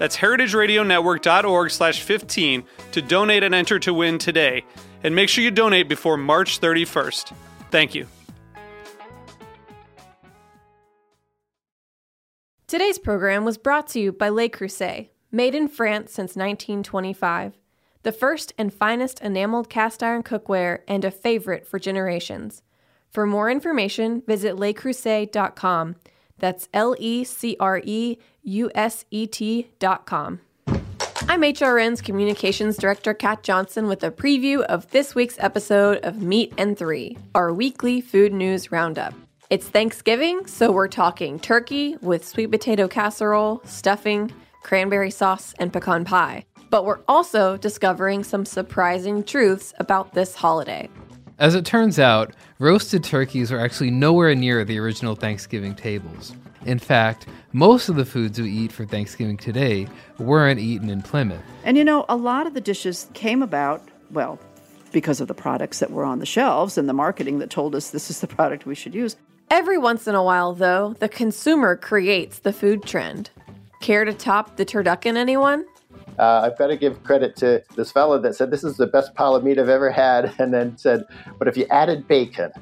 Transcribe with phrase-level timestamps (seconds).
[0.00, 4.64] That's heritageradionetwork.org slash 15 to donate and enter to win today.
[5.04, 7.34] And make sure you donate before March 31st.
[7.70, 8.06] Thank you.
[12.66, 17.58] Today's program was brought to you by Le Creuset, made in France since 1925.
[18.02, 22.62] The first and finest enameled cast iron cookware and a favorite for generations.
[23.10, 25.96] For more information, visit lecreuset.com.
[26.38, 30.40] That's L E C R E U S E T.com.
[31.28, 36.52] I'm HRN's Communications Director Kat Johnson with a preview of this week's episode of Meat
[36.58, 39.14] and Three, our weekly food news roundup.
[39.48, 46.04] It's Thanksgiving, so we're talking turkey with sweet potato casserole, stuffing, cranberry sauce, and pecan
[46.04, 46.44] pie.
[46.70, 50.88] But we're also discovering some surprising truths about this holiday.
[51.40, 56.34] As it turns out, roasted turkeys are actually nowhere near the original Thanksgiving tables.
[56.66, 61.40] In fact, most of the foods we eat for Thanksgiving today weren't eaten in Plymouth.
[61.64, 64.38] And you know, a lot of the dishes came about, well,
[64.92, 67.88] because of the products that were on the shelves and the marketing that told us
[67.88, 69.16] this is the product we should use.
[69.50, 73.30] Every once in a while, though, the consumer creates the food trend.
[73.80, 75.64] Care to top the turducken, anyone?
[76.20, 79.14] Uh, I've got to give credit to this fellow that said this is the best
[79.14, 81.04] pile of meat I've ever had, and then said,
[81.38, 82.52] "But if you added bacon."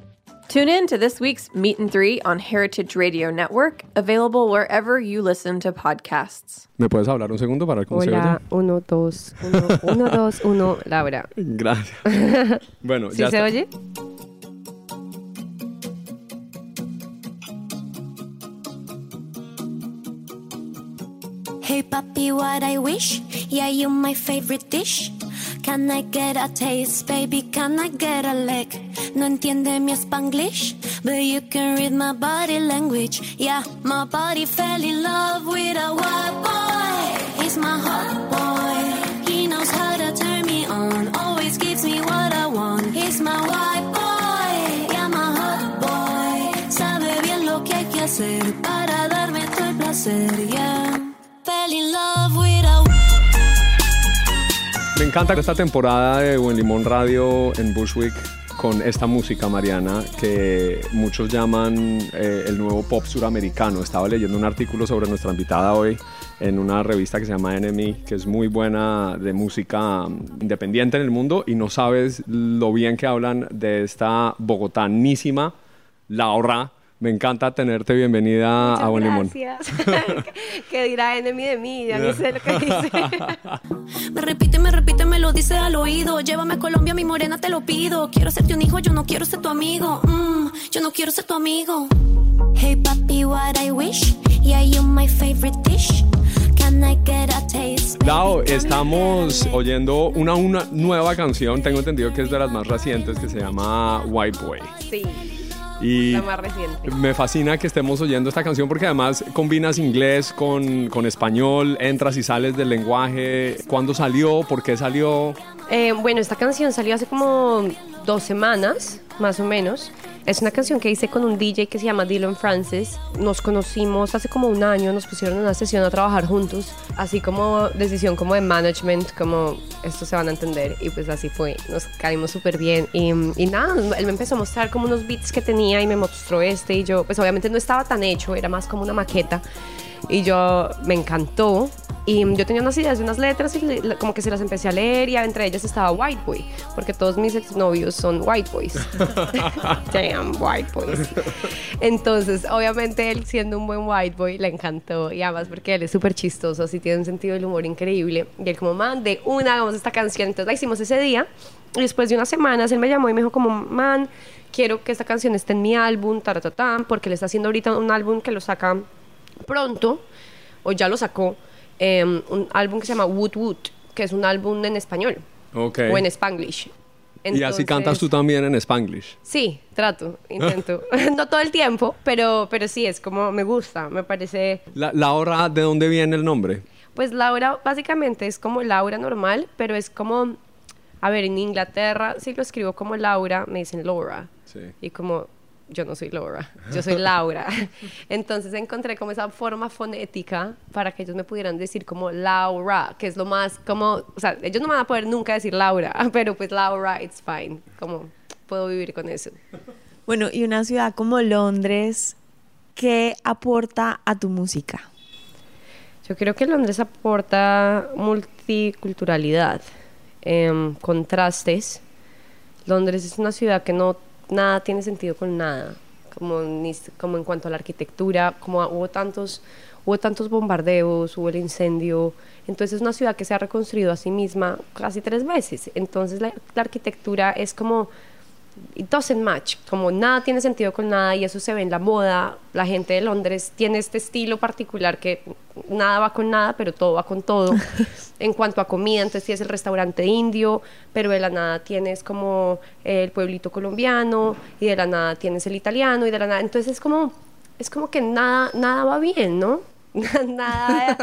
[0.48, 5.20] Tune in to this week's Meat and Three on Heritage Radio Network, available wherever you
[5.20, 6.68] listen to podcasts.
[6.78, 8.62] ¿Me puedes hablar un segundo para ver cómo se Hola, oye?
[8.62, 11.28] uno, dos, uno, uno, dos, uno, Laura.
[11.36, 11.98] Gracias.
[12.82, 13.44] Bueno, ¿Sí ya se está.
[13.44, 13.68] oye?
[21.78, 23.22] Hey papi, what I wish?
[23.48, 25.12] Yeah, you my favorite dish.
[25.62, 27.42] Can I get a taste, baby?
[27.42, 28.74] Can I get a lick?
[29.14, 30.74] No entiende mi spanglish,
[31.04, 33.36] but you can read my body language.
[33.38, 37.42] Yeah, my body fell in love with a white boy.
[37.44, 39.30] He's my hot boy.
[39.30, 41.14] He knows how to turn me on.
[41.14, 42.92] Always gives me what I want.
[42.92, 44.94] He's my white boy.
[44.94, 46.70] Yeah, my hot boy.
[46.70, 50.48] Sabe bien lo que hay que hacer para darme todo el placer.
[50.50, 50.77] Yeah.
[55.08, 58.12] Encanta esta temporada de Buen Limón Radio en Bushwick
[58.58, 63.80] con esta música, Mariana, que muchos llaman eh, el nuevo pop suramericano.
[63.80, 65.96] Estaba leyendo un artículo sobre nuestra invitada hoy
[66.40, 70.98] en una revista que se llama Enemy, que es muy buena de música mm, independiente
[70.98, 75.54] en el mundo y no sabes lo bien que hablan de esta bogotanísima
[76.08, 76.70] Laura.
[77.00, 79.30] Me encanta tenerte bienvenida a Buen Limón.
[79.32, 79.72] Gracias.
[80.70, 81.86] ¿Qué dirá Enemy de mí?
[81.86, 82.90] Ya ni sé lo que dice.
[84.12, 86.20] Me repite, me repite, me lo dice al oído.
[86.20, 88.10] Llévame a Colombia, mi morena, te lo pido.
[88.10, 90.00] Quiero serte un hijo, yo no quiero ser tu amigo.
[90.02, 91.86] Mm, yo no quiero ser tu amigo.
[92.56, 94.16] Hey papi, what I wish.
[94.42, 96.04] Yeah, you my favorite dish.
[96.56, 98.04] Can I get a taste?
[98.04, 98.46] Lau, baby?
[98.46, 102.66] Can I estamos oyendo una, una nueva canción, tengo entendido que es de las más
[102.66, 104.58] recientes, que se llama White Boy.
[104.90, 105.02] Sí,
[105.80, 106.90] Y la más reciente.
[106.96, 112.16] me fascina que estemos oyendo esta canción porque además combinas inglés con, con español, entras
[112.16, 113.56] y sales del lenguaje.
[113.66, 114.42] ¿Cuándo salió?
[114.42, 115.34] ¿Por qué salió?
[115.70, 117.68] Eh, bueno, esta canción salió hace como
[118.06, 119.92] dos semanas, más o menos.
[120.24, 122.98] Es una canción que hice con un DJ que se llama Dylan Francis.
[123.18, 127.70] Nos conocimos hace como un año, nos pusieron una sesión a trabajar juntos, así como
[127.70, 130.76] decisión como de management, como esto se van a entender.
[130.80, 132.88] Y pues así fue, nos caímos súper bien.
[132.92, 133.10] Y,
[133.42, 136.42] y nada, él me empezó a mostrar como unos beats que tenía y me mostró
[136.42, 136.74] este.
[136.74, 139.40] Y yo, pues obviamente no estaba tan hecho, era más como una maqueta.
[140.08, 141.70] Y yo me encantó.
[142.06, 144.66] Y yo tenía unas ideas de unas letras y le- como que se las empecé
[144.66, 146.42] a leer y entre ellas estaba White Boy,
[146.74, 148.72] porque todos mis exnovios son White Boys.
[149.92, 151.06] Damn, White Boys.
[151.80, 155.90] Entonces, obviamente él siendo un buen White Boy le encantó y además porque él es
[155.90, 158.26] súper chistoso, así tiene un sentido del humor increíble.
[158.42, 160.28] Y él como, man, de una hagamos esta canción.
[160.28, 161.26] Entonces la hicimos ese día
[161.76, 164.08] Y después de unas semanas él me llamó y me dijo como, man,
[164.50, 167.90] quiero que esta canción esté en mi álbum, taratatán, porque él está haciendo ahorita un
[167.90, 168.76] álbum que lo saca
[169.46, 170.00] pronto,
[170.62, 171.36] o ya lo sacó,
[171.78, 173.56] eh, un álbum que se llama Wood Wood,
[173.94, 175.18] que es un álbum en español
[175.54, 175.78] Ok.
[175.90, 176.70] o en Spanglish.
[177.24, 179.18] Y así cantas tú también en Spanglish.
[179.22, 180.82] Sí, trato, intento.
[181.16, 184.62] no todo el tiempo, pero, pero sí, es como me gusta, me parece...
[184.74, 186.62] La, Laura, ¿de dónde viene el nombre?
[186.94, 190.36] Pues Laura básicamente es como Laura normal, pero es como...
[191.00, 194.28] A ver, en Inglaterra, si lo escribo como Laura, me dicen Laura.
[194.44, 194.60] Sí.
[194.80, 195.28] Y como
[195.70, 197.46] yo no soy Laura, yo soy Laura.
[198.08, 203.06] Entonces encontré como esa forma fonética para que ellos me pudieran decir como Laura, que
[203.06, 205.94] es lo más como, o sea, ellos no me van a poder nunca decir Laura,
[206.12, 208.08] pero pues Laura, it's fine, como
[208.46, 209.30] puedo vivir con eso.
[210.06, 212.16] Bueno, y una ciudad como Londres,
[212.74, 214.80] ¿qué aporta a tu música?
[216.08, 219.60] Yo creo que Londres aporta multiculturalidad,
[220.22, 221.82] em, contrastes.
[222.64, 223.98] Londres es una ciudad que no
[224.30, 225.74] nada tiene sentido con nada,
[226.14, 229.42] como, ni, como en cuanto a la arquitectura, como hubo tantos,
[229.84, 232.12] hubo tantos bombardeos, hubo el incendio,
[232.46, 236.20] entonces es una ciudad que se ha reconstruido a sí misma casi tres veces, entonces
[236.20, 237.88] la, la arquitectura es como
[238.74, 241.78] it doesn't match, como nada tiene sentido con nada y eso se ve en la
[241.78, 242.38] moda.
[242.52, 245.22] La gente de Londres tiene este estilo particular que
[245.68, 247.54] nada va con nada, pero todo va con todo.
[248.18, 250.62] en cuanto a comida, entonces tienes el restaurante indio,
[250.92, 255.56] pero de la nada tienes como el pueblito colombiano y de la nada tienes el
[255.56, 257.12] italiano y de la nada, entonces es como
[257.58, 259.60] es como que nada nada va bien, ¿no?
[260.26, 260.96] nada,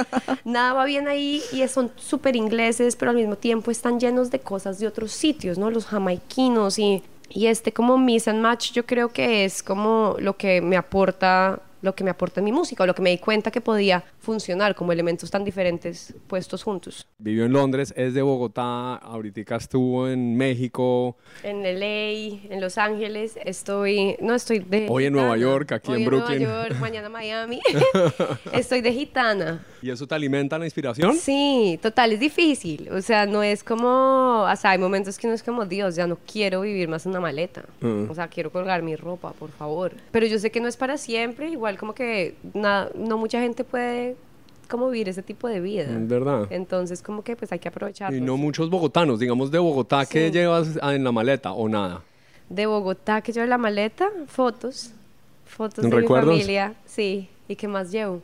[0.43, 4.39] nada va bien ahí y son súper ingleses, pero al mismo tiempo están llenos de
[4.39, 5.71] cosas de otros sitios, ¿no?
[5.71, 10.37] Los jamaiquinos y y este como miss and match yo creo que es como lo
[10.37, 13.17] que me aporta lo que me aporta en mi música o lo que me di
[13.17, 17.07] cuenta que podía funcionar como elementos tan diferentes puestos juntos.
[17.17, 21.17] Vivió en Londres, es de Bogotá, ahorita estuvo en México.
[21.43, 24.87] En LA, en Los Ángeles, estoy, no estoy de...
[24.89, 26.43] Hoy en Nueva York, aquí Hoy en Brooklyn.
[26.43, 27.61] Nueva York, mañana Miami.
[28.53, 29.63] estoy de gitana.
[29.81, 31.15] ¿Y eso te alimenta la inspiración?
[31.15, 32.89] Sí, total, es difícil.
[32.91, 36.07] O sea, no es como, o sea, hay momentos que no es como, Dios, ya
[36.07, 37.65] no quiero vivir más en una maleta.
[37.81, 38.09] Mm.
[38.09, 39.93] O sea, quiero colgar mi ropa, por favor.
[40.11, 43.63] Pero yo sé que no es para siempre, igual como que na- no mucha gente
[43.63, 44.15] puede
[44.69, 45.83] como vivir ese tipo de vida.
[45.83, 46.47] Es verdad.
[46.49, 48.13] Entonces, como que pues hay que aprovechar.
[48.13, 50.31] Y no muchos bogotanos, digamos de Bogotá, ¿qué Sí.
[50.33, 52.01] llevas ah, en la maleta o nada?
[52.49, 54.91] De Bogotá, que llevo en la maleta, fotos.
[55.45, 56.33] Fotos de ¿Recuerdos?
[56.33, 56.73] mi familia.
[56.85, 57.29] Sí.
[57.47, 58.21] ¿Y qué más llevo?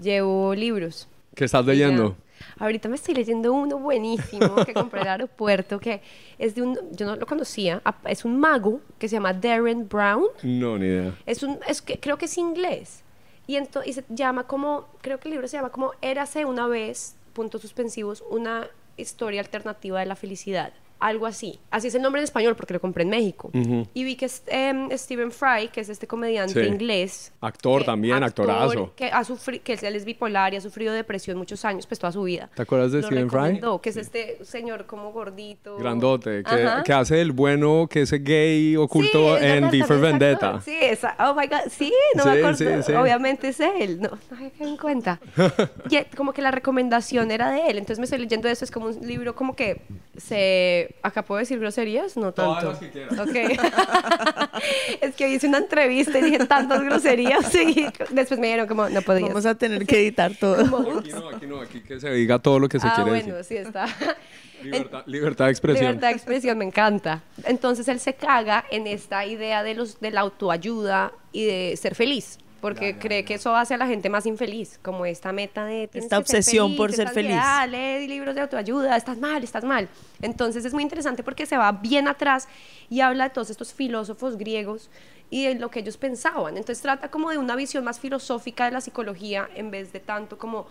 [0.00, 1.08] Llevo libros.
[1.34, 2.16] ¿Qué estás leyendo?
[2.58, 6.00] Ahorita me estoy leyendo uno buenísimo que compré en el aeropuerto, que
[6.38, 10.24] es de un, yo no lo conocía, es un mago que se llama Darren Brown.
[10.42, 11.14] No, ni idea.
[11.26, 13.02] Es un, es que creo que es inglés.
[13.46, 16.66] Y, ento- y se llama como, creo que el libro se llama como Érase una
[16.66, 20.72] vez, puntos suspensivos, una historia alternativa de la felicidad.
[21.00, 21.58] Algo así.
[21.70, 23.50] Así es el nombre en español porque lo compré en México.
[23.54, 23.86] Ujú.
[23.94, 26.68] Y vi que es, em, Stephen Fry, que es este comediante Sí.
[26.68, 27.32] inglés.
[27.40, 28.92] Actor que- también, actor, actorazo.
[28.96, 32.10] Que, ha sufri- que él es bipolar y ha sufrido depresión muchos años, pues toda
[32.12, 32.50] su vida.
[32.54, 33.60] ¿Te acuerdas de Lo Stephen Fry?
[33.80, 35.76] Que es este señor como gordito.
[35.78, 40.46] Grandote, que, que hace el bueno, que es gay oculto Sí, en V for Vendetta.
[40.48, 40.62] actor.
[40.62, 42.56] Sí, esa- oh my God, sí, no Sí, me acuerdo.
[42.56, 42.92] sí, sí.
[42.92, 45.20] Obviamente es él, no, no hay que en cuenta.
[45.90, 48.70] Y eh, como que la recomendación era de él, entonces me estoy leyendo eso, es
[48.70, 49.82] como un libro como que
[50.16, 50.87] se...
[51.02, 52.16] ¿Acá puedo decir groserías?
[52.16, 52.70] No Todas tanto.
[52.70, 53.18] las que quieras.
[53.18, 54.60] Ok.
[55.00, 59.02] es que hice una entrevista y dije tantas groserías y después me dijeron como, no
[59.02, 59.28] podías.
[59.28, 60.58] Vamos a tener que editar todo.
[60.98, 63.36] Aquí no, aquí no, aquí que se diga todo lo que se ah, quiere bueno,
[63.36, 63.58] decir.
[63.58, 63.86] sí está.
[64.62, 65.86] Libertad, libertad de expresión.
[65.86, 67.22] Libertad de expresión, me encanta.
[67.44, 71.94] Entonces él se caga en esta idea de, los, de la autoayuda y de ser
[71.94, 72.38] feliz.
[72.60, 75.84] Porque cree que eso hace a la gente más infeliz, como esta meta de...
[75.84, 77.32] Esta que ser obsesión por ser feliz.
[77.32, 79.88] ansiedad, lee libros de autoayuda, estás mal, estás mal.
[80.20, 82.48] Entonces es muy interesante porque se va bien atrás
[82.90, 84.90] y habla de todos estos filósofos griegos
[85.30, 86.56] y de lo que ellos pensaban.
[86.56, 90.38] Entonces trata como de una visión más filosófica de la psicología en vez de tanto
[90.38, 90.66] como,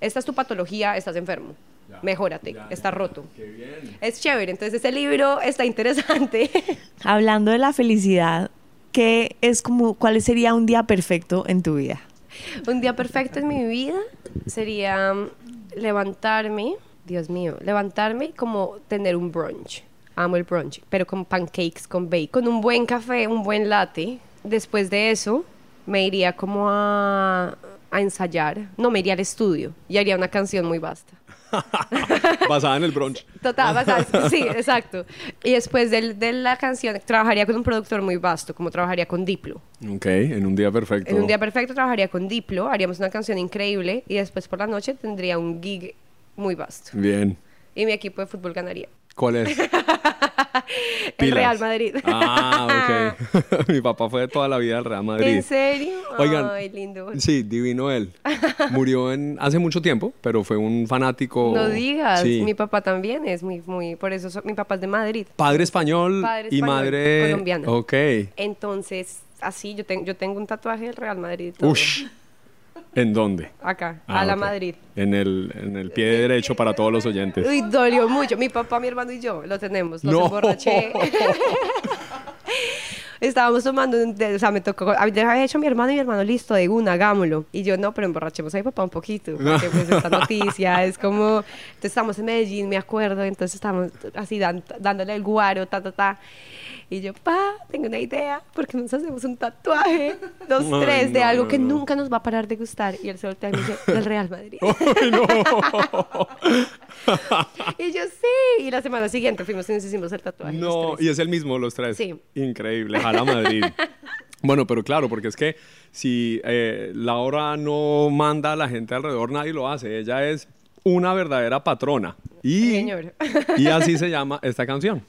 [0.00, 1.54] esta es tu patología, estás enfermo,
[2.02, 3.24] mejórate, estás roto.
[4.00, 6.50] Es chévere, entonces ese libro está interesante.
[7.04, 8.50] Hablando de la felicidad,
[8.92, 12.00] ¿qué es como, cuál sería un día perfecto en tu vida?
[12.68, 13.98] Un día perfecto en mi vida
[14.46, 15.30] sería mm,
[15.76, 16.74] levantarme,
[17.06, 19.82] Dios mío, levantarme como tener un brunch.
[20.14, 24.18] Amo el brunch, pero con pancakes con bacon, con un buen café, un buen latte.
[24.44, 25.44] Después de eso,
[25.86, 27.56] me iría como a,
[27.90, 28.68] a ensayar.
[28.76, 31.12] No, me iría al estudio y haría una canción muy vasta.
[32.48, 33.24] Basada en el brunch.
[33.42, 35.04] Total, basada- sí, exacto.
[35.44, 39.24] Y después del- de la canción, trabajaría con un productor muy vasto, como trabajaría con
[39.24, 39.60] Diplo.
[39.88, 41.10] Ok, en un día perfecto.
[41.10, 44.66] En un día perfecto trabajaría con Diplo, haríamos una canción increíble y después por la
[44.66, 45.94] noche tendría un gig
[46.36, 46.90] muy vasto.
[46.94, 47.36] Bien.
[47.74, 48.88] Y mi equipo de fútbol ganaría.
[49.14, 49.58] ¿Cuál es?
[51.18, 51.32] El.
[51.32, 51.94] Real Madrid.
[52.04, 53.68] Ah, ok.
[53.68, 55.26] Mi papá fue de toda la vida al Real Madrid.
[55.36, 55.92] ¿En serio?
[56.18, 57.10] Oigan, Ay, lindo.
[57.18, 58.12] Sí, divino él.
[58.70, 61.52] Murió en, hace mucho tiempo, pero fue un fanático.
[61.54, 62.42] No digas, Sí.
[62.42, 65.26] mi papá también es muy, muy, por eso so- mi papá es de Madrid.
[65.36, 67.68] Padre español Padre y madre colombiana.
[67.70, 67.92] Ok.
[68.36, 71.54] Entonces, así, yo, tengo yo tengo un tatuaje del Real Madrid.
[71.56, 71.70] todo.
[71.70, 72.04] Ush.
[72.94, 73.50] ¿En dónde?
[73.62, 74.36] Acá, Ah, a la.
[74.36, 74.74] Madrid.
[74.96, 77.46] En el, en el pie derecho para todos los oyentes.
[77.46, 78.36] Uy, dolió mucho.
[78.36, 80.04] Mi papá, mi hermano y yo lo tenemos.
[80.04, 80.24] Los No.
[80.26, 80.92] emborraché.
[83.22, 86.68] Estábamos tomando, o sea, me tocó, había hecho mi hermano y mi hermano, listo, de
[86.68, 87.46] una, hagámoslo.
[87.52, 90.98] Y yo, no, pero emborrachemos a mi papá un poquito, porque pues esta noticia es
[90.98, 95.80] como, entonces estamos en Medellín, me acuerdo, entonces estamos así dan- dándole el guaro, ta,
[95.80, 96.18] ta, ta.
[96.90, 97.38] Y yo, pa,
[97.70, 100.14] tengo una idea, porque nos hacemos un tatuaje,
[100.46, 101.68] dos, Ay, tres, de algo no, que no.
[101.76, 102.96] nunca nos va a parar de gustar.
[103.02, 104.58] Y él se voltea y me dice, del Real Madrid.
[104.60, 105.22] Ay, no.
[107.78, 108.64] Y yo, sí.
[108.64, 110.56] Y la semana siguiente fuimos y nos hicimos el tatuaje.
[110.56, 111.96] No, y es el mismo los tres.
[111.96, 112.14] Sí.
[112.34, 113.64] Increíble, Madrid.
[114.42, 115.56] bueno, pero claro, porque es que
[115.90, 119.98] si eh, Laura no manda a la gente alrededor, nadie lo hace.
[119.98, 120.48] Ella es
[120.84, 122.16] una verdadera patrona.
[122.42, 123.14] Y, Señor.
[123.56, 125.02] y así se llama esta canción.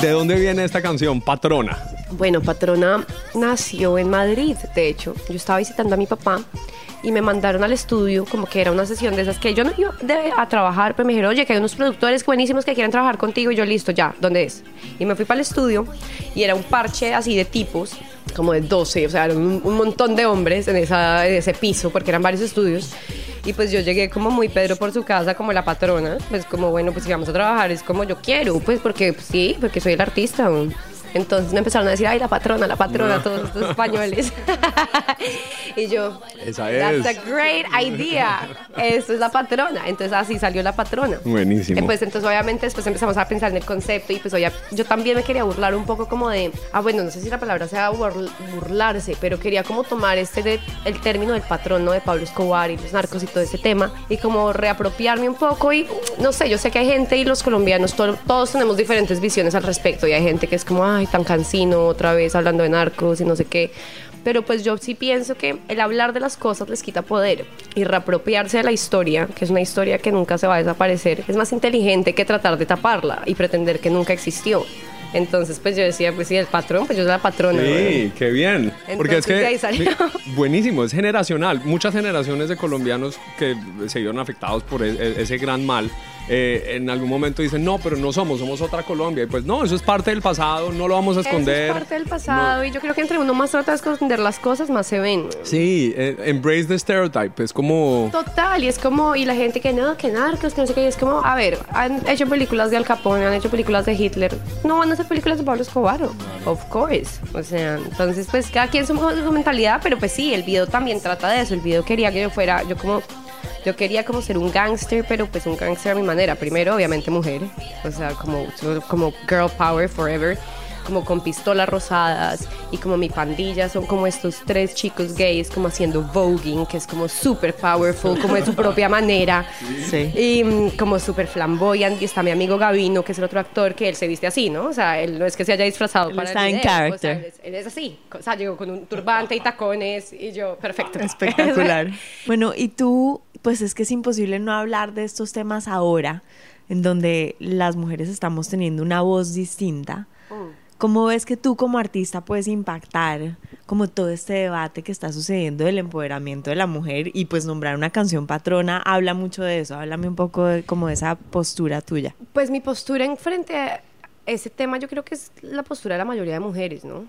[0.00, 1.20] ¿De dónde viene esta canción?
[1.20, 1.78] Patrona.
[2.12, 3.04] Bueno, Patrona
[3.34, 5.14] nació en Madrid, de hecho.
[5.28, 6.40] Yo estaba visitando a mi papá
[7.02, 9.72] y me mandaron al estudio, como que era una sesión de esas que yo no
[9.76, 12.90] iba de- a trabajar, pero me dijeron, oye, que hay unos productores buenísimos que quieren
[12.90, 13.50] trabajar contigo.
[13.50, 14.62] Y yo, listo, ya, ¿dónde es?
[14.98, 15.86] Y me fui para el estudio
[16.34, 17.92] y era un parche así de tipos,
[18.34, 22.22] como de 12, o sea, eran un, montón de hombres en ese piso, porque eran
[22.22, 22.90] varios estudios.
[23.44, 26.70] Y pues yo llegué como muy Pedro por su casa, como la patrona, pues como,
[26.70, 29.80] bueno, pues si vamos a trabajar es como yo quiero, pues porque pues, sí, porque
[29.80, 30.50] soy el artista.
[31.14, 34.32] Entonces me empezaron a decir, ay, la patrona, la patrona, todos estos españoles.
[35.76, 37.18] y yo, Esa that's es.
[37.18, 38.48] a great idea.
[38.76, 39.82] Esto es la patrona.
[39.86, 41.18] Entonces así salió la patrona.
[41.24, 41.84] Buenísimo.
[41.86, 45.16] Pues entonces obviamente después empezamos a pensar en el concepto y pues oye, yo también
[45.16, 47.90] me quería burlar un poco como de, ah bueno, no sé si la palabra sea
[47.92, 51.92] burl- burlarse, pero quería como tomar este de- el término del patrón, ¿no?
[51.92, 55.72] De Pablo Escobar y los narcos y todo ese tema y como reapropiarme un poco
[55.72, 55.86] y
[56.18, 59.54] no sé, yo sé que hay gente y los colombianos to- todos tenemos diferentes visiones
[59.54, 62.68] al respecto y hay gente que es como, ay, tan cansino otra vez hablando de
[62.68, 63.70] narcos y no sé qué.
[64.22, 67.84] Pero pues yo sí pienso que el hablar de las cosas les quita poder y
[67.84, 71.36] reapropiarse de la historia, que es una historia que nunca se va a desaparecer, es
[71.36, 74.66] más inteligente que tratar de taparla y pretender que nunca existió.
[75.12, 77.62] Entonces pues yo decía, pues sí, el patrón, pues yo soy la patrona.
[77.62, 78.72] Sí, qué bien.
[78.96, 79.90] Porque es Entonces, de ahí que salió.
[80.36, 81.62] buenísimo, es generacional.
[81.64, 83.56] Muchas generaciones de colombianos que
[83.88, 85.90] se vieron afectados por e- e- ese gran mal,
[86.32, 89.24] eh, en algún momento dicen, no, pero no somos, somos otra Colombia.
[89.24, 91.64] Y pues no, eso es parte del pasado, no lo vamos a esconder.
[91.64, 94.20] Eso es parte del pasado y yo creo que entre uno más trata de esconder
[94.20, 95.26] las cosas, más se ven.
[95.42, 98.08] Sí, eh, embrace the stereotype, es como...
[98.12, 100.84] Total, y es como, y la gente que no, que narcos, que no sé qué,
[100.84, 103.94] y es como, a ver, han hecho películas de Al Capone, han hecho películas de
[103.94, 106.00] Hitler, no van a hacer películas de Pablo Escobar,
[106.44, 107.20] of course.
[107.34, 111.00] O sea, entonces, pues cada quien su, su mentalidad, pero pues sí, el video también
[111.00, 111.54] trata de eso.
[111.54, 113.02] El video quería que yo fuera, yo como,
[113.64, 116.34] yo quería como ser un gangster, pero pues un gangster a mi manera.
[116.34, 117.42] Primero, obviamente, mujer,
[117.84, 118.46] o sea, como,
[118.88, 120.38] como girl power forever.
[120.86, 123.68] Como con pistolas rosadas y como mi pandilla.
[123.68, 128.34] Son como estos tres chicos gays como haciendo voguing que es como super powerful como
[128.34, 129.44] de su propia manera.
[129.88, 130.10] Sí.
[130.16, 132.00] y mm, como super flamboyant.
[132.00, 134.48] Y está mi amigo Gavino que es el otro actor que él se viste así
[134.50, 136.60] no o sea él no es que se haya disfrazado Él para está el en
[136.62, 136.94] character.
[136.94, 137.98] o sea, él, es, él es así.
[138.18, 140.98] O sea llegó con un turbante y tacones y yo perfecto.
[140.98, 141.88] Espectacular.
[142.26, 146.22] bueno, y tú, pues es que es imposible no hablar de estos temas ahora,
[146.68, 150.06] en donde las mujeres estamos teniendo una voz distinta.
[150.78, 155.64] ¿Cómo ves que tú como artista puedes impactar como todo este debate que está sucediendo
[155.64, 159.74] del empoderamiento de la mujer y pues nombrar una canción patrona habla mucho de eso?
[159.74, 162.14] Háblame un poco de, como de esa postura tuya.
[162.32, 163.82] Pues mi postura en frente a
[164.24, 167.04] ese tema yo creo que es la postura de la mayoría de mujeres, ¿no?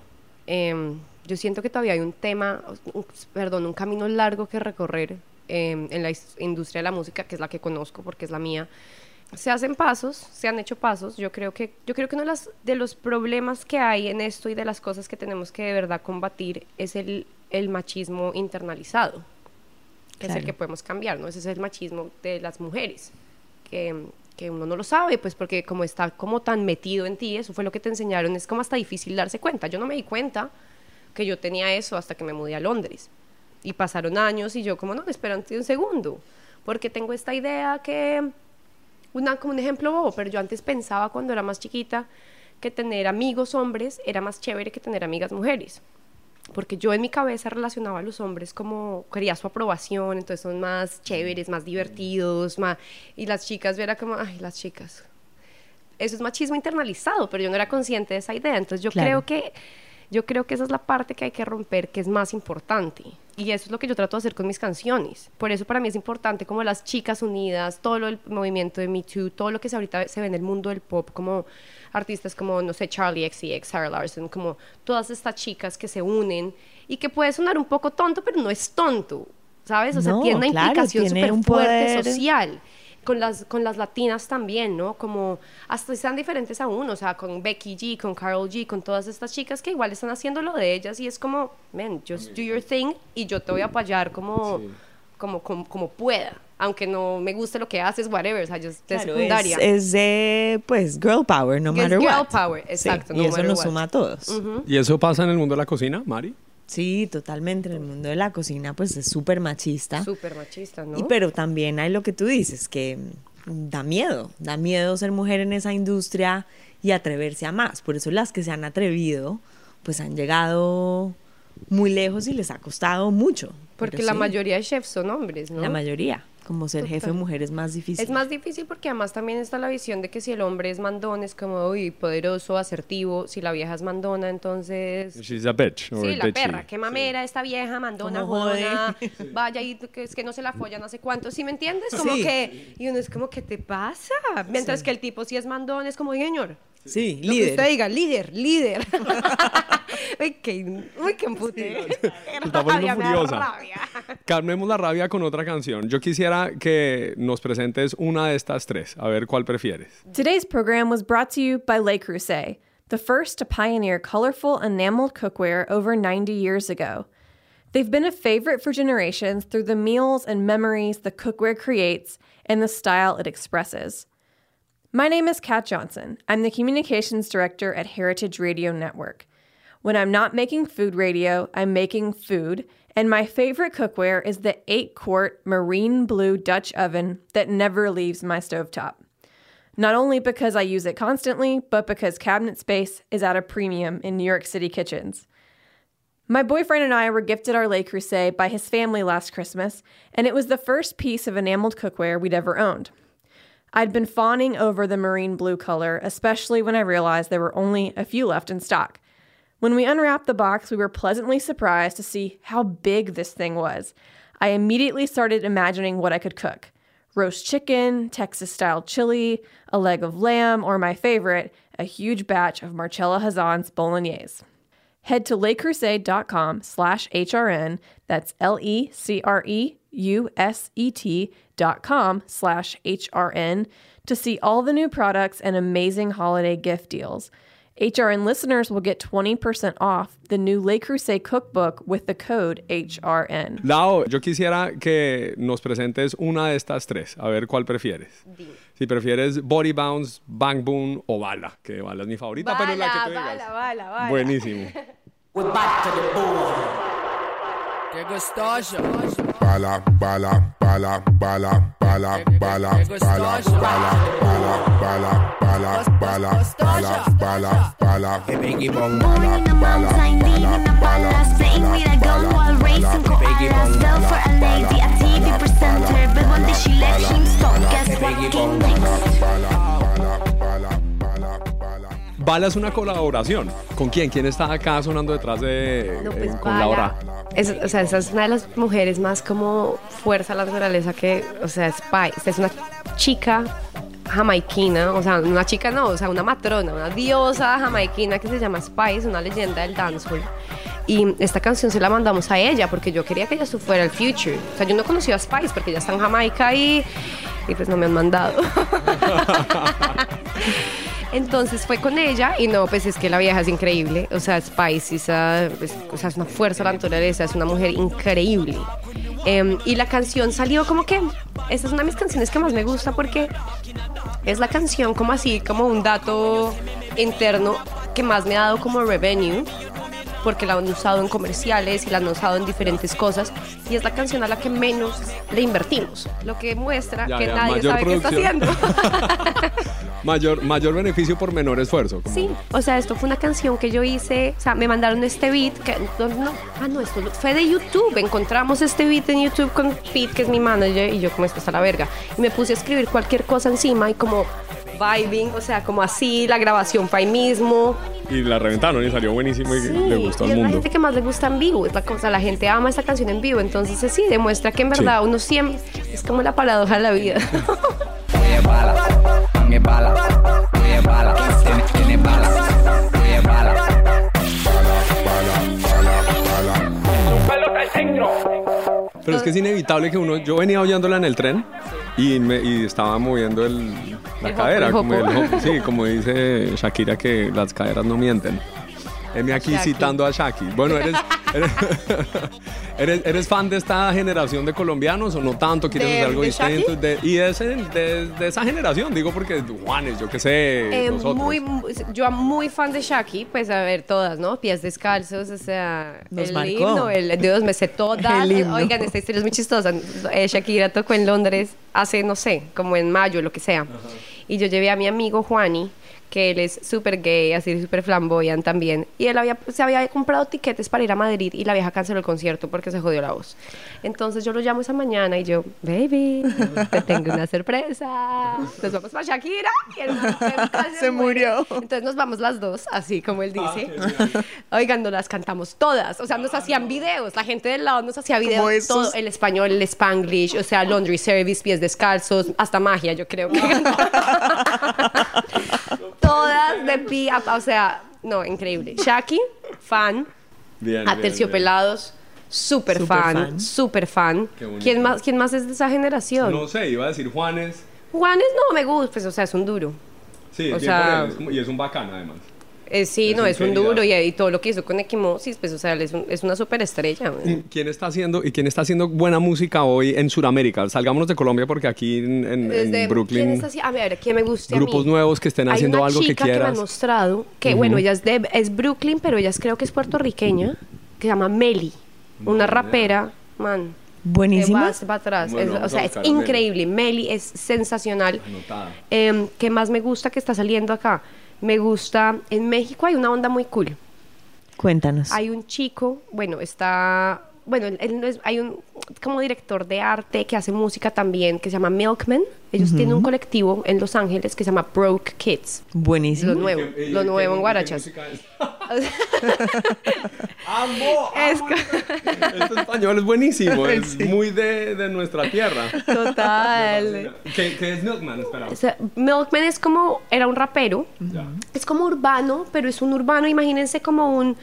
[0.48, 2.62] Em, yo siento que todavía hay un tema,
[2.94, 5.16] un- perdón, un camino largo que recorrer
[5.60, 8.40] em, en la industria de la música, que es la que conozco porque es la
[8.40, 8.68] mía.
[9.34, 11.18] Se hacen pasos, se han hecho pasos.
[11.18, 14.20] Yo creo que, yo creo que uno de, las- de los problemas que hay en
[14.22, 18.32] esto y de las cosas que tenemos que de verdad combatir es el, el machismo
[18.34, 19.24] internalizado.
[20.20, 20.46] que es el Claro.
[20.46, 21.28] que podemos cambiar, ¿no?
[21.28, 23.12] Ese es el machismo de las mujeres,
[23.70, 24.06] que,
[24.38, 27.54] que uno no lo sabe, pues porque como está como tan metido en ti, eso
[27.54, 29.66] fue lo que te enseñaron, es como hasta difícil darse cuenta.
[29.68, 30.50] Yo no me di cuenta
[31.16, 33.10] que yo tenía eso hasta que me mudé a Londres.
[33.64, 36.20] Y pasaron años y yo como, no, espérate un segundo,
[36.66, 38.30] porque tengo esta idea que,
[39.14, 42.08] una, como un ejemplo bobo, pero yo antes pensaba cuando era más chiquita
[42.60, 45.82] que tener amigos hombres era más chévere que tener amigas mujeres.
[46.54, 50.60] Porque yo en mi cabeza relacionaba a los hombres como quería su aprobación, entonces son
[50.60, 52.78] más chéveres, más divertidos, más...
[53.16, 55.04] y las chicas era como, ay, las chicas.
[56.00, 58.58] Eso es machismo internalizado, pero yo no era consciente de esa idea.
[58.58, 59.24] Entonces yo Claro.
[59.24, 59.54] creo que
[60.10, 63.04] yo creo que esa es la parte que hay que romper, que es más importante.
[63.42, 65.32] Y eso es lo que yo trato de hacer con mis canciones.
[65.40, 68.88] Por eso para mí es importante como las chicas unidas, todo lo, el movimiento de
[68.88, 71.48] Me Too, todo lo que se ahorita se ve en el mundo del pop, como
[71.92, 76.54] artistas como, no sé, Charlie XCX, Sarah Larson, como todas estas chicas que se unen
[76.88, 79.28] y que puede sonar un poco tonto, pero no es tonto,
[79.66, 79.98] ¿sabes?
[79.98, 82.04] O sea, No, tiene una claro, implicación súper fuerte poder.
[82.04, 82.62] social
[83.04, 84.94] con las, con las latinas también, ¿no?
[84.94, 88.82] Como hasta están diferentes a uno, o sea, con Becky G, con Carol G, con
[88.82, 92.30] todas estas chicas que igual están haciendo lo de ellas y es como, man, just
[92.36, 94.62] do your thing y yo te voy a apoyar como,
[95.18, 98.70] como, como, como pueda, aunque no me guste lo que haces, whatever, o sea, yo
[98.70, 99.58] es Claro, secundaria.
[99.58, 102.28] es, es de, pues, girl power, no Es matter girl what.
[102.30, 103.66] power, Sí, exacto, y no eso matter nos what.
[103.66, 104.42] suma a todos.
[104.68, 106.36] ¿Y eso pasa en el mundo de la cocina, Mari?
[106.68, 107.70] Sí, totalmente.
[107.70, 110.04] En el mundo de la cocina, pues, es súper machista.
[110.04, 110.98] Súper machista, ¿no?
[110.98, 112.98] Y pero también hay lo que tú dices, que
[113.46, 116.46] mm, da miedo, da miedo ser mujer en esa industria
[116.82, 117.82] y atreverse a más.
[117.82, 119.40] Por eso las que se han atrevido,
[119.84, 121.14] pues han llegado
[121.70, 123.54] muy lejos y les ha costado mucho.
[123.78, 125.62] Porque la sí, mayoría de chefs son hombres, ¿no?
[125.62, 126.24] La mayoría.
[126.52, 127.14] Como ser jefe Total.
[127.14, 128.04] mujer es más difícil.
[128.04, 130.80] Es más difícil porque además también está la visión de que si el hombre es
[130.80, 135.16] mandón es como, uy, poderoso, asertivo, si la vieja es mandona, entonces...
[135.22, 135.88] She's a bitch.
[135.90, 136.32] Sí, la bitchy.
[136.34, 138.98] perra, qué mamera esta vieja, mandona, jodona,
[139.32, 141.96] vaya y que es que no se la follan hace cuánto, ¿sí me entiendes?
[141.96, 142.22] Como Sí.
[142.24, 144.14] que, y uno es como, ¿qué te pasa?
[144.50, 147.50] Mientras que el tipo si es mandón es como, señor, Sí, lo que líder.
[147.52, 148.88] usted diga, líder, líder.
[150.20, 151.88] uy, qué, uy, qué empute.
[152.02, 152.08] Se
[152.46, 153.54] está poniendo furiosa.
[154.26, 155.90] Calmemos la rabia con otra canción.
[155.90, 158.96] Yo quisiera que nos presentes una de estas tres.
[158.98, 160.04] A ver cuál prefieres.
[160.14, 162.58] Today's program was brought to you by Le Creuset,
[162.90, 167.06] the first to pioneer colorful enameled cookware over 90 years ago.
[167.74, 172.62] They've been a favorite for generations through the meals and memories the cookware creates and
[172.62, 174.08] the style it expresses.
[174.94, 176.18] My name is Kat Johnson.
[176.28, 179.26] I'm the communications director at Heritage Radio Network.
[179.82, 184.58] When I'm not making food radio, I'm making food, and my favorite cookware is the
[184.68, 188.96] 8 quart marine blue Dutch oven that never leaves my stovetop.
[189.78, 194.02] Not only because I use it constantly, but because cabinet space is at a premium
[194.04, 195.26] in New York City kitchens.
[196.28, 200.28] My boyfriend and I were gifted our Le Creuset by his family last Christmas, and
[200.28, 202.92] it was the first piece of enameled cookware we'd ever owned.
[203.74, 207.94] I'd been fawning over the marine blue color, especially when I realized there were only
[207.96, 209.00] a few left in stock.
[209.60, 213.56] When we unwrapped the box, we were pleasantly surprised to see how big this thing
[213.56, 213.94] was.
[214.42, 216.72] I immediately started imagining what I could cook
[217.14, 222.64] roast chicken, Texas style chili, a leg of lamb, or my favorite, a huge batch
[222.64, 224.44] of Marcella Hazan's bolognese.
[225.04, 229.81] Head to lecrusade.com slash HRN, that's L-E-C-R-E-U-S-E-T dot
[231.82, 233.66] com slash HRN
[234.06, 237.32] to see all the new products and amazing holiday gift deals.
[237.80, 243.60] HRN listeners will get 20% off the new Le Creuset cookbook with the code HRN.
[243.64, 247.16] Lau, yo quisiera que nos presentes una de estas tres.
[247.18, 248.24] A ver cuál prefieres.
[248.76, 251.58] Si prefieres Body Bounce, Bang Boom o Bala.
[251.64, 253.26] Que Bala es mi favorita, pero es la que tú digas.
[253.26, 254.10] bala, bala, bala.
[254.10, 254.68] Buenísimo.
[259.52, 262.72] Bala, bala, bala, bala, bala, bala, bala,
[263.04, 265.12] bala, bala, bala,
[265.42, 268.12] bala, bala, bala, bala, bala.
[268.26, 274.00] Born in a mountain, leaving a ballast Playing with a gun while racing koalas Fell
[274.08, 274.61] for a lady,
[282.32, 283.52] Bala es una colaboración.
[283.76, 284.10] ¿Con quién?
[284.10, 286.60] ¿Quién está acá sonando detrás de No, eh, pues con Bala.
[286.60, 286.96] Laura?
[287.36, 290.94] Es, o sea, esa es una de las mujeres más como fuerza a la naturaleza
[290.94, 292.30] que, o sea, Spice.
[292.30, 292.50] Es una
[292.96, 293.44] chica
[294.10, 298.40] jamaiquina, o sea, una chica no, o sea, una matrona, una diosa jamaiquina que se
[298.40, 300.24] llama Spice, una leyenda del dancehall.
[300.88, 303.90] Y esta canción se la mandamos a ella porque yo quería que ella fuera el
[303.90, 304.40] future.
[304.54, 306.82] O sea, yo no conocí a Spice porque ella está en Jamaica y,
[307.50, 308.42] y pues no me han mandado.
[311.14, 314.08] Entonces fue con ella y no, pues es que la vieja es increíble.
[314.12, 317.36] O sea, Spice es, ah, es- o sea, es una fuerza de la naturaleza, es
[317.36, 318.58] una mujer increíble.
[319.26, 321.02] Em, y la canción salió como que,
[321.50, 323.28] esta es una de mis canciones que más me gusta porque
[324.26, 326.54] es la canción como así, como un dato
[326.98, 327.56] interno
[327.94, 329.44] que más me ha dado como revenue
[330.24, 333.32] porque la han usado en comerciales y la han usado en diferentes cosas
[333.70, 335.00] y es la canción a la que menos
[335.32, 338.48] le invertimos, lo que muestra Ya, que ya, nadie sabe qué está haciendo.
[340.04, 342.02] Mayor, mayor beneficio por menor esfuerzo.
[342.12, 345.30] Sí, o sea, esto fue una canción que yo hice, o sea, me mandaron este
[345.30, 349.52] beat, que, no, no, ah, no, esto fue de YouTube, encontramos este beat en YouTube
[349.54, 352.32] con Pete, que es mi manager, y yo como esto está la verga, y me
[352.32, 354.26] puse a escribir cualquier cosa encima y como
[354.82, 357.76] vibing, o sea, como así, la grabación fue ahí mismo.
[358.10, 360.58] Y la reventaron y salió buenísimo y Sí, le gustó y al es la mundo.
[360.58, 363.10] gente que más le gusta en vivo, es la cosa, la gente ama esta canción
[363.10, 364.84] en vivo, entonces sí, demuestra que en Sí.
[364.84, 365.60] verdad uno siempre,
[365.94, 367.16] es como la paradoja de la vida.
[379.06, 380.18] Pero es que es inevitable que uno.
[380.18, 381.46] Yo venía oyéndola en el tren
[381.98, 383.74] y, me, y estaba moviendo el,
[384.22, 384.72] la El cadera.
[384.72, 388.40] Como el sí, como dice Shakira, que las caderas no mienten.
[389.14, 389.64] Heme aquí Shaki.
[389.64, 390.46] citando a Shaki.
[390.56, 390.96] Bueno, ¿eres,
[391.34, 391.52] eres,
[392.82, 395.70] eres, eres fan de esta generación de colombianos o no tanto?
[395.70, 396.76] ¿Quieres ¿De- hacer algo de distinto?
[396.76, 400.90] De- y de, ese- de, de esa generación, digo, porque Juanes, yo qué sé, Eh,
[400.90, 401.16] nosotros.
[401.16, 404.40] muy, muy- yo muy fan de Shaki, pues a ver todas, ¿no?
[404.40, 406.50] Pies descalzos, o sea, Nos el marcó.
[406.52, 408.02] himno, el Dios me sé todas.
[408.24, 408.56] El himno.
[408.56, 409.74] Oigan, esta historia es muy chistosa.
[410.12, 413.66] Eh, Shakira tocó en Londres hace, no sé, como en mayo, lo que sea.
[414.28, 415.70] Y yo llevé a mi amigo Juani,
[416.12, 418.86] que él es súper gay, así súper flamboyant también.
[418.98, 422.00] Y él había, se había comprado tiquetes para ir a Madrid y la vieja canceló
[422.00, 423.36] el concierto porque se jodió la voz.
[423.82, 426.24] Entonces yo lo llamo esa mañana y yo, baby,
[426.70, 428.38] te tengo una sorpresa.
[428.62, 429.50] Nos vamos para Shakira.
[429.78, 429.92] Y él
[430.80, 431.22] Se muere.
[431.26, 431.48] murió.
[431.50, 433.72] Entonces nos vamos las dos, así como él dice.
[434.52, 436.00] Oigan, nos las cantamos todas.
[436.02, 437.16] O sea, nos hacían videos.
[437.16, 438.68] La gente del lado nos hacía videos.
[438.68, 443.30] Todo, el español, el spanglish, o sea, laundry service, pies descalzos, hasta magia, yo creo
[443.30, 443.40] que.
[446.66, 448.76] de pi a pa, o sea, no, increíble.
[448.78, 449.20] Shaki,
[449.60, 450.08] fan.
[450.60, 451.94] Bien, A bien, Terciopelados,
[452.30, 454.30] súper Súper fan, súper fan.
[454.60, 456.32] ¿Quién más, ¿Quién más es de esa generación?
[456.32, 457.64] No sé, iba a decir Juanes.
[457.92, 459.74] Juanes no me gusta, pues, o sea, es un duro.
[460.32, 462.18] Sí, O bien sea- es y es un bacán además.
[462.74, 465.36] Eh, sí, Es no, es un duro y, y todo lo que hizo con Equimosis,
[465.36, 467.12] pues, o sea, es, un- es una superestrella.
[467.12, 467.44] man.
[467.50, 470.70] ¿Quién está haciendo y quién está haciendo buena música hoy en Sudamérica?
[470.70, 473.98] Salgámonos de Colombia porque aquí en, en- en Desde- ¿quién Brooklyn está haci- a ver,
[474.02, 476.38] ¿quién me gusta grupos nuevos que estén Hay haciendo una algo que chica que me
[476.38, 476.50] quieras.
[476.54, 479.72] han mostrado, que bueno, ella es, de, es Brooklyn, pero ella es, creo que es
[479.72, 480.54] puertorriqueña,
[480.98, 481.74] que se llama Meli,
[482.26, 483.74] una rapera, man.
[484.04, 484.72] Buenísima.
[484.72, 485.32] Va, va atrás.
[485.32, 486.10] Bueno, Es- o a sea, es a Meli.
[486.14, 486.66] increíble.
[486.66, 488.20] Meli es sensacional.
[488.26, 488.74] Anotada.
[488.90, 491.04] Em, ¿Qué más me gusta que está saliendo acá?
[491.42, 493.76] Me gusta, en México hay una onda muy cool.
[494.58, 495.12] Cuéntanos.
[495.12, 498.60] Hay un chico, bueno, está, bueno, él- él no es- hay un
[499.02, 502.22] como director de arte que hace música también, que se llama Milkman.
[502.54, 505.64] Ellos tienen un colectivo en Los Ángeles que se llama Broke Kids.
[505.72, 506.34] Buenísimo.
[506.34, 507.88] Lo nuevo, ¿Qué- lo nuevo qué- en Guarachas.
[507.92, 507.94] es?
[510.48, 511.12] ¡Amo!
[511.16, 511.56] Es amo
[512.44, 515.64] Este español es buenísimo, es muy de, de nuestra tierra.
[515.86, 517.16] Total.
[517.36, 518.20] ¿Qué, qué es Milkman?
[518.20, 518.48] Espera.
[518.50, 521.26] O sea, Milkman es como, era un rapero, Ya.
[521.54, 524.36] es como urbano, pero es un urbano, imagínense como un,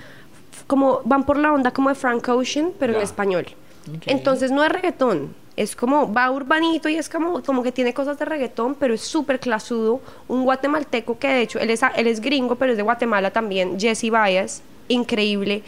[0.67, 3.05] como van por la onda como de Frank Ocean, pero en Ya.
[4.07, 8.19] Entonces no es reggaetón, es como, va urbanito y es como, como que tiene cosas
[8.19, 10.01] de reggaetón, pero es súper clasudo.
[10.29, 13.79] Un guatemalteco que de hecho, él es, él es gringo, pero es de Guatemala también,
[13.81, 15.63] Jesse Baez, increíble.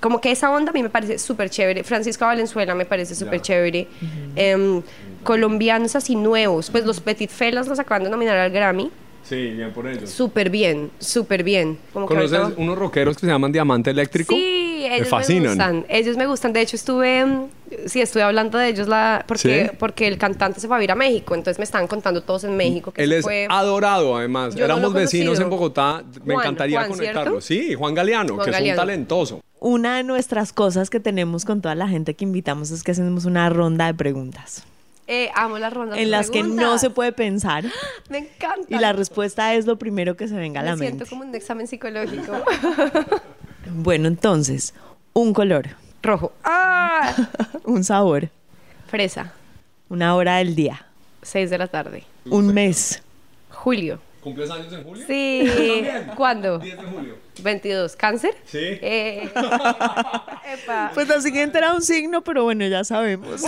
[0.00, 1.84] Como que esa onda a mí me parece súper chévere.
[1.84, 3.86] Francisca Valenzuela me parece súper chévere.
[4.34, 4.82] Em,
[5.22, 8.90] colombianos así nuevos, pues los Petit Felas los acaban de nominar al Grammy.
[9.22, 10.10] Sí, bien por ellos.
[10.10, 11.78] Súper bien, súper bien.
[11.92, 14.34] Como que ¿Conoces ahorita- unos rockeros que se llaman Diamante Eléctrico?
[14.34, 15.44] Sí, ellos me, fascinan.
[15.52, 15.86] gustan.
[15.88, 16.52] Ellos me gustan.
[16.52, 17.48] De hecho, estuve, mm,
[17.86, 19.76] sí, estuve hablando de ellos la, porque, ¿Sí?
[19.78, 21.34] porque el cantante se fue a vivir a México.
[21.34, 23.46] Entonces me estaban contando todos en México que Él se es fue.
[23.50, 24.54] adorado, además.
[24.54, 26.02] Yo Éramos vecinos en Bogotá.
[26.24, 27.40] Me Juan, encantaría Juan, conectarlo.
[27.40, 27.66] ¿cierto?
[27.68, 28.74] Sí, Juan Galeano, Juan que Galeano.
[28.74, 29.40] es un talentoso.
[29.60, 33.24] Una de nuestras cosas que tenemos con toda la gente que invitamos es que hacemos
[33.26, 34.64] una ronda de preguntas
[35.06, 37.64] Eh, amo las rondas de en las que no se puede pensar
[38.10, 38.66] Me encanta.
[38.68, 41.10] y la respuesta es lo primero que se venga a Me la siento mente.
[41.10, 42.32] como un examen psicológico.
[43.70, 44.74] Bueno, entonces,
[45.12, 45.68] un color,
[46.02, 46.32] Rojo.
[46.44, 47.14] ¡Ah!
[47.64, 48.28] un sabor,
[48.88, 49.32] Fresa.
[49.88, 50.86] una hora del día,
[51.22, 52.04] 6 de la tarde.
[52.26, 53.02] un mes,
[53.50, 54.00] Julio.
[54.22, 55.04] ¿Cumples años en julio?
[55.06, 55.50] Sí.
[56.16, 56.60] ¿Cuándo?
[56.60, 57.16] 10 de julio.
[57.42, 57.96] 22.
[57.96, 58.36] ¿Cáncer?
[58.44, 58.58] Sí.
[58.60, 59.28] Eh.
[59.34, 60.92] Epa.
[60.94, 63.42] Pues la siguiente era un signo, pero bueno, ya sabemos.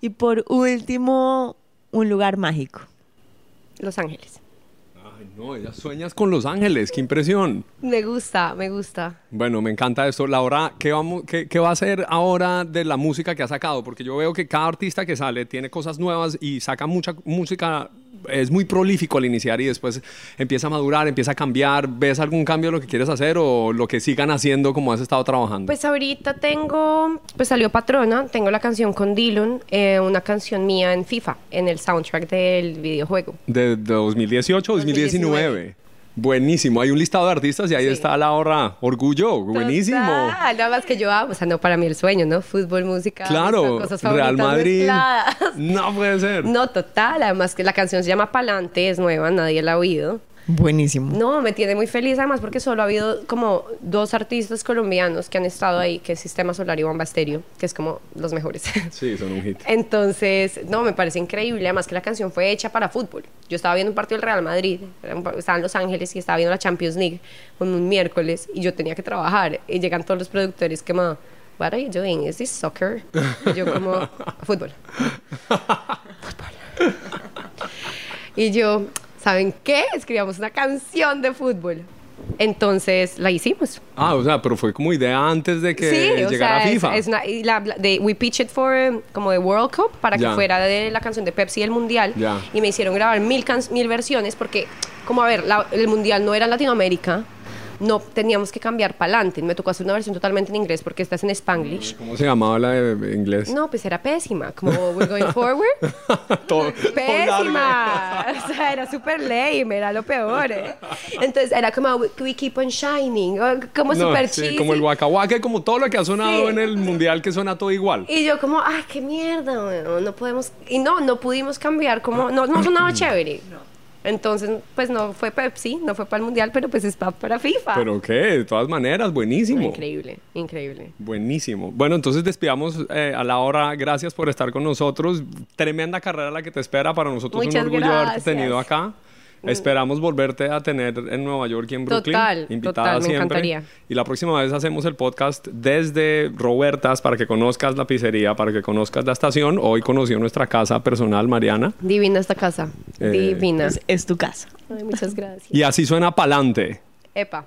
[0.00, 1.54] y por último,
[1.92, 2.80] un lugar mágico.
[3.78, 4.41] Los Ángeles.
[5.36, 7.64] No, ella sueñas con Los Ángeles, qué impresión.
[7.80, 9.20] Me gusta, me gusta.
[9.30, 10.26] Bueno, me encanta esto.
[10.26, 13.82] Laura, ¿qué, vamos, qué, qué va a hacer ahora de la música que ha sacado?
[13.82, 17.90] Porque yo veo que cada artista que sale tiene cosas nuevas y saca mucha música,
[18.28, 20.02] es muy prolífico al iniciar y después
[20.38, 21.88] empieza a madurar, empieza a cambiar.
[21.88, 25.00] ¿Ves algún cambio en lo que quieres hacer o lo que sigan haciendo como has
[25.00, 25.66] estado trabajando?
[25.66, 30.92] Pues ahorita tengo, pues salió Patrona, tengo la canción con Dylan, eh, una canción mía
[30.92, 33.34] en FIFA, en el soundtrack del videojuego.
[33.46, 35.81] De, de 2018 2019.
[36.14, 36.80] Buenísimo.
[36.80, 38.76] Hay un listado de artistas y ahí está Laura.
[38.80, 39.40] Orgullo.
[39.40, 39.98] Buenísimo.
[39.98, 42.42] Nada más que yo amo, o sea, no para mí el sueño, ¿no?
[42.42, 44.78] Fútbol, música, Claro, cosas Real Madrid.
[44.80, 45.36] mezcladas.
[45.56, 46.44] No puede ser.
[46.44, 50.20] No, total, además que la canción se llama Palante, es nueva, nadie la ha oído.
[50.46, 51.16] Buenísimo.
[51.16, 55.38] No, me tiene muy feliz además porque solo ha habido como dos artistas colombianos que
[55.38, 58.64] han estado ahí, que es Sistema Solar y Bomba Estéreo, que es como los mejores.
[58.90, 59.60] Sí, son un hit.
[59.66, 61.64] Entonces, no, me parece increíble.
[61.66, 63.24] Además que la canción fue hecha para fútbol.
[63.48, 64.80] Yo estaba viendo un partido del Real Madrid,
[65.36, 67.20] estaba en Los Ángeles y estaba viendo la Champions League
[67.58, 69.60] un, un miércoles y yo tenía que trabajar.
[69.66, 71.16] Y llegan todos los productores que me,
[71.58, 72.26] what are you doing?
[72.26, 73.02] Is this soccer?
[73.46, 74.08] Y yo como,
[74.42, 74.72] fútbol.
[76.20, 76.52] Fútbol.
[78.34, 78.86] Y yo,
[79.22, 79.84] ¿saben qué?
[79.94, 81.82] Escribamos una canción de fútbol.
[82.38, 83.80] Entonces la hicimos.
[83.96, 86.72] Ah, o sea, pero fue como idea antes de que Sí, o llegara sea, es-
[86.74, 86.96] FIFA.
[86.96, 89.90] Es, una, y la- la- de, we pitched it for um, como de World Cup
[90.00, 92.14] para que fuera de la canción de Pepsi del Mundial.
[92.54, 94.66] Y me hicieron grabar mil, can- mil versiones porque,
[95.04, 97.24] como a ver, la- el Mundial no era en Latinoamérica,
[97.82, 99.42] no teníamos que cambiar para adelante.
[99.42, 101.96] Me tocó hacer una versión totalmente en inglés porque esta es en Spanglish.
[101.96, 103.50] ¿Cómo se llamaba la de inglés?
[103.52, 105.66] No, pues era pésima, como we're going forward.
[106.46, 108.26] Todo- Pésima.
[108.44, 110.50] O sea, era súper lame, era lo peor.
[110.52, 110.74] ¿eh?
[111.20, 113.38] Entonces era como we, we keep on shining,
[113.74, 116.46] como No, súper sí, como el Waka Waka, como todo lo que ha sonado Sí.
[116.48, 118.06] en el mundial que suena todo igual.
[118.08, 120.52] Y yo como, ay, qué mierda, weón, no podemos...
[120.68, 123.40] Y no, no pudimos cambiar, como, no, no sonaba chévere.
[124.04, 127.74] Entonces, pues no fue Pepsi, no fue para el Mundial, pero pues está para FIFA.
[127.74, 129.62] Pero qué, de todas maneras, buenísimo.
[129.62, 130.92] Increíble, increíble.
[130.98, 131.70] Buenísimo.
[131.72, 133.74] Bueno, entonces despidamos eh, a la hora.
[133.76, 135.22] Gracias por estar con nosotros.
[135.56, 136.94] Tremenda carrera la que te espera.
[136.94, 138.24] Para nosotros Muchas un orgullo haberte gracias.
[138.24, 138.92] tenido acá.
[139.42, 142.12] Esperamos volverte a tener en Nueva York y en Brooklyn.
[142.14, 143.16] Total, invitada total, me siempre.
[143.24, 143.62] encantaría.
[143.88, 148.52] Y la próxima vez hacemos el podcast desde Robertas para que conozcas la pizzería, para
[148.52, 149.58] que conozcas la estación.
[149.60, 151.72] Hoy conoció nuestra casa personal, Mariana.
[151.80, 153.66] Divina esta casa, Eh, divina.
[153.66, 154.48] Es, es tu casa.
[154.70, 155.48] Ay, muchas gracias.
[155.50, 156.80] Y así suena pa'lante.
[157.14, 157.46] Epa.